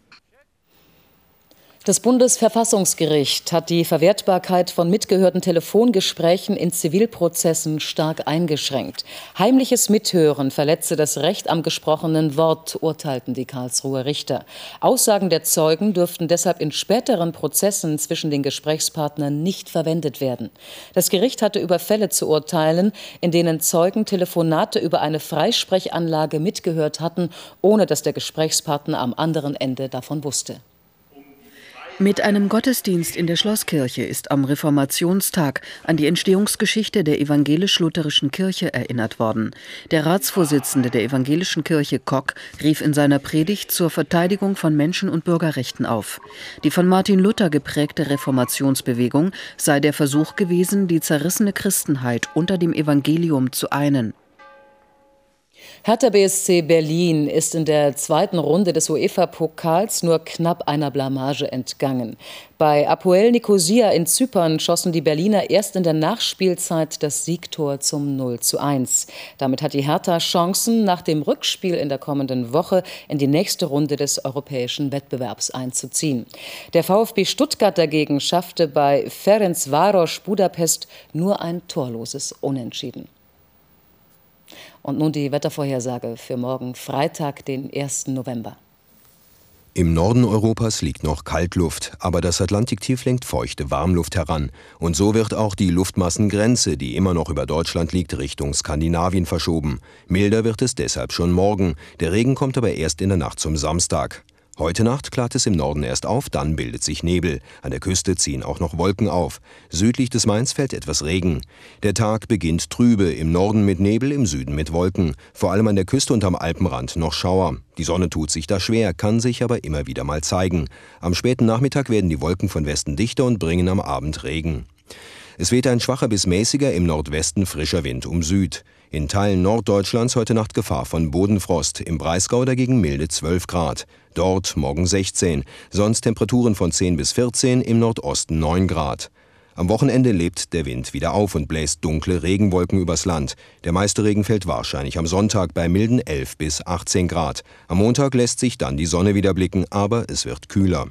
Das 1.87 2.01
Bundesverfassungsgericht 2.01 3.53
hat 3.53 3.69
die 3.69 3.85
Verwertbarkeit 3.85 4.71
von 4.71 4.89
mitgehörten 4.89 5.39
Telefongesprächen 5.39 6.57
in 6.57 6.73
Zivilprozessen 6.73 7.79
stark 7.79 8.27
eingeschränkt. 8.27 9.05
Heimliches 9.39 9.87
Mithören 9.87 10.51
verletze 10.51 10.97
das 10.97 11.19
Recht 11.19 11.49
am 11.49 11.63
gesprochenen 11.63 12.35
Wort, 12.35 12.77
urteilten 12.81 13.33
die 13.33 13.45
Karlsruher 13.45 14.03
Richter. 14.03 14.43
Aussagen 14.81 15.29
der 15.29 15.43
Zeugen 15.43 15.93
dürften 15.93 16.27
deshalb 16.27 16.59
in 16.59 16.73
späteren 16.73 17.31
Prozessen 17.31 17.97
zwischen 17.99 18.31
den 18.31 18.43
Gesprächspartnern 18.43 19.41
nicht 19.41 19.69
verwendet 19.69 20.19
werden. 20.19 20.49
Das 20.93 21.09
Gericht 21.09 21.41
hatte 21.41 21.59
über 21.59 21.79
Fälle 21.79 22.09
zu 22.09 22.27
urteilen, 22.27 22.91
in 23.21 23.31
denen 23.31 23.61
Zeugen 23.61 24.03
Telefonate 24.03 24.79
über 24.79 24.99
eine 24.99 25.21
Freisprechanlage 25.21 26.41
mitgehört 26.41 26.99
hatten, 26.99 27.29
ohne 27.61 27.85
dass 27.85 28.01
der 28.01 28.11
Gesprächspartner 28.11 28.99
am 28.99 29.13
anderen 29.13 29.55
Ende 29.55 29.87
davon 29.87 30.25
wusste. 30.25 30.57
Mit 31.99 32.21
einem 32.21 32.47
Gottesdienst 32.47 33.15
in 33.15 33.25
der 33.25 33.37
Schlosskirche 33.37 34.03
ist 34.03 34.29
am 34.29 34.45
Reformationstag 34.45 35.61
an 35.83 35.97
die 35.97 36.05
Entstehungsgeschichte 36.05 37.03
der 37.03 37.19
evangelisch-lutherischen 37.19 38.29
Kirche 38.29 38.71
erinnert 38.71 39.17
worden. 39.17 39.49
Der 39.89 40.05
Ratsvorsitzende 40.05 40.91
der 40.91 41.01
evangelischen 41.01 41.63
Kirche 41.63 41.97
Kock 41.97 42.35
rief 42.61 42.81
in 42.81 42.93
seiner 42.93 43.17
Predigt 43.17 43.71
zur 43.71 43.89
Verteidigung 43.89 44.55
von 44.55 44.75
Menschen- 44.75 45.09
und 45.09 45.23
Bürgerrechten 45.23 45.87
auf. 45.87 46.21
Die 46.63 46.69
von 46.69 46.87
Martin 46.87 47.17
Luther 47.17 47.49
geprägte 47.49 48.11
Reformationsbewegung 48.11 49.31
sei 49.57 49.79
der 49.79 49.93
Versuch 49.93 50.35
gewesen, 50.35 50.87
die 50.87 51.01
zerrissene 51.01 51.51
Christenheit 51.51 52.29
unter 52.35 52.59
dem 52.59 52.73
Evangelium 52.73 53.51
zu 53.51 53.71
einen. 53.71 54.13
Hertha 55.83 56.09
BSC 56.09 56.63
Berlin 56.63 57.27
ist 57.27 57.55
in 57.55 57.63
der 57.63 57.95
zweiten 57.95 58.39
Runde 58.39 58.73
des 58.73 58.89
UEFA-Pokals 58.89 60.03
nur 60.03 60.19
knapp 60.19 60.67
einer 60.67 60.91
Blamage 60.91 61.49
entgangen. 61.51 62.17
Bei 62.57 62.89
Apoel 62.89 63.31
Nicosia 63.31 63.91
in 63.91 64.05
Zypern 64.05 64.59
schossen 64.59 64.91
die 64.91 65.01
Berliner 65.01 65.49
erst 65.49 65.75
in 65.75 65.83
der 65.83 65.93
Nachspielzeit 65.93 67.01
das 67.03 67.23
Siegtor 67.23 67.79
zum 67.79 68.17
0 68.17 68.39
zu 68.39 68.57
1. 68.57 69.07
Damit 69.37 69.61
hat 69.61 69.73
die 69.73 69.83
Hertha 69.83 70.17
Chancen, 70.17 70.83
nach 70.83 71.01
dem 71.01 71.21
Rückspiel 71.21 71.75
in 71.75 71.87
der 71.87 71.99
kommenden 71.99 72.51
Woche 72.51 72.83
in 73.07 73.19
die 73.19 73.27
nächste 73.27 73.67
Runde 73.67 73.95
des 73.95 74.25
europäischen 74.25 74.91
Wettbewerbs 74.91 75.51
einzuziehen. 75.51 76.25
Der 76.73 76.83
VfB 76.83 77.23
Stuttgart 77.25 77.77
dagegen 77.77 78.19
schaffte 78.19 78.67
bei 78.67 79.05
Ferencváros 79.07 80.21
Budapest 80.21 80.87
nur 81.13 81.41
ein 81.41 81.61
torloses 81.67 82.33
Unentschieden. 82.41 83.07
Und 84.87 84.99
nun 84.99 85.11
die 85.11 85.33
Wettervorhersage 85.33 86.15
für 86.15 86.37
morgen 86.37 86.73
Freitag, 86.73 87.43
den 87.43 87.69
1. 87.75 88.07
November. 88.07 88.55
Im 89.73 89.93
Norden 89.93 90.23
Europas 90.23 90.81
liegt 90.81 91.03
noch 91.03 91.25
Kaltluft, 91.25 91.91
aber 91.99 92.21
das 92.21 92.39
Atlantiktief 92.39 93.03
lenkt 93.03 93.25
feuchte 93.25 93.69
Warmluft 93.69 94.15
heran. 94.15 94.49
Und 94.79 94.95
so 94.95 95.13
wird 95.13 95.33
auch 95.33 95.55
die 95.55 95.71
Luftmassengrenze, 95.71 96.77
die 96.77 96.95
immer 96.95 97.13
noch 97.13 97.27
über 97.27 97.45
Deutschland 97.45 97.91
liegt, 97.91 98.17
Richtung 98.17 98.53
Skandinavien 98.53 99.25
verschoben. 99.25 99.81
Milder 100.07 100.45
wird 100.45 100.61
es 100.61 100.73
deshalb 100.73 101.11
schon 101.11 101.33
morgen. 101.33 101.75
Der 101.99 102.13
Regen 102.13 102.33
kommt 102.33 102.57
aber 102.57 102.71
erst 102.71 103.01
in 103.01 103.09
der 103.09 103.17
Nacht 103.17 103.41
zum 103.41 103.57
Samstag. 103.57 104.23
Heute 104.59 104.83
Nacht 104.83 105.11
klart 105.11 105.35
es 105.35 105.45
im 105.45 105.53
Norden 105.53 105.83
erst 105.83 106.07
auf, 106.07 106.31
dann 106.31 106.55
bildet 106.55 106.83
sich 106.83 107.03
Nebel. 107.03 107.41
An 107.61 107.69
der 107.69 107.79
Küste 107.79 108.15
ziehen 108.15 108.41
auch 108.41 108.59
noch 108.59 108.79
Wolken 108.79 109.07
auf. 109.07 109.39
Südlich 109.69 110.09
des 110.09 110.25
Mains 110.25 110.51
fällt 110.51 110.73
etwas 110.73 111.05
Regen. 111.05 111.41
Der 111.83 111.93
Tag 111.93 112.27
beginnt 112.27 112.71
trübe, 112.71 113.11
im 113.11 113.31
Norden 113.31 113.65
mit 113.65 113.79
Nebel, 113.79 114.11
im 114.11 114.25
Süden 114.25 114.55
mit 114.55 114.73
Wolken. 114.73 115.13
Vor 115.31 115.51
allem 115.51 115.67
an 115.67 115.75
der 115.75 115.85
Küste 115.85 116.11
und 116.11 116.23
am 116.23 116.35
Alpenrand 116.35 116.95
noch 116.95 117.13
Schauer. 117.13 117.57
Die 117.77 117.83
Sonne 117.83 118.09
tut 118.09 118.31
sich 118.31 118.47
da 118.47 118.59
schwer, 118.59 118.95
kann 118.95 119.19
sich 119.19 119.43
aber 119.43 119.63
immer 119.63 119.85
wieder 119.85 120.03
mal 120.03 120.21
zeigen. 120.21 120.69
Am 121.01 121.13
späten 121.13 121.45
Nachmittag 121.45 121.91
werden 121.91 122.09
die 122.09 122.19
Wolken 122.19 122.49
von 122.49 122.65
Westen 122.65 122.95
dichter 122.95 123.25
und 123.25 123.37
bringen 123.37 123.69
am 123.69 123.79
Abend 123.79 124.23
Regen. 124.23 124.65
Es 125.37 125.51
weht 125.51 125.67
ein 125.67 125.79
schwacher 125.79 126.07
bis 126.07 126.25
mäßiger 126.25 126.73
im 126.73 126.87
Nordwesten 126.87 127.45
frischer 127.45 127.83
Wind 127.83 128.07
um 128.07 128.23
Süd. 128.23 128.63
In 128.89 129.09
Teilen 129.09 129.41
Norddeutschlands 129.41 130.15
heute 130.15 130.33
Nacht 130.33 130.53
Gefahr 130.53 130.85
von 130.85 131.11
Bodenfrost, 131.11 131.81
im 131.81 131.97
Breisgau 131.97 132.45
dagegen 132.45 132.79
milde 132.79 133.09
12 133.09 133.45
Grad. 133.45 133.85
Dort 134.13 134.55
morgen 134.55 134.87
16, 134.87 135.43
sonst 135.69 136.01
Temperaturen 136.01 136.55
von 136.55 136.71
10 136.71 136.95
bis 136.95 137.11
14, 137.11 137.59
im 137.59 137.79
Nordosten 137.79 138.39
9 138.39 138.65
Grad. 138.65 139.11
Am 139.55 139.67
Wochenende 139.67 140.13
lebt 140.13 140.53
der 140.53 140.65
Wind 140.65 140.93
wieder 140.93 141.13
auf 141.13 141.35
und 141.35 141.49
bläst 141.49 141.83
dunkle 141.83 142.23
Regenwolken 142.23 142.79
übers 142.79 143.03
Land. 143.03 143.35
Der 143.65 143.73
meiste 143.73 144.05
Regen 144.05 144.23
fällt 144.23 144.47
wahrscheinlich 144.47 144.97
am 144.97 145.05
Sonntag 145.05 145.53
bei 145.53 145.67
milden 145.67 145.99
11 145.99 146.37
bis 146.37 146.65
18 146.65 147.09
Grad. 147.09 147.43
Am 147.67 147.79
Montag 147.79 148.13
lässt 148.13 148.39
sich 148.39 148.57
dann 148.57 148.77
die 148.77 148.85
Sonne 148.85 149.15
wieder 149.15 149.33
blicken, 149.33 149.65
aber 149.69 150.05
es 150.07 150.25
wird 150.25 150.47
kühler. 150.47 150.87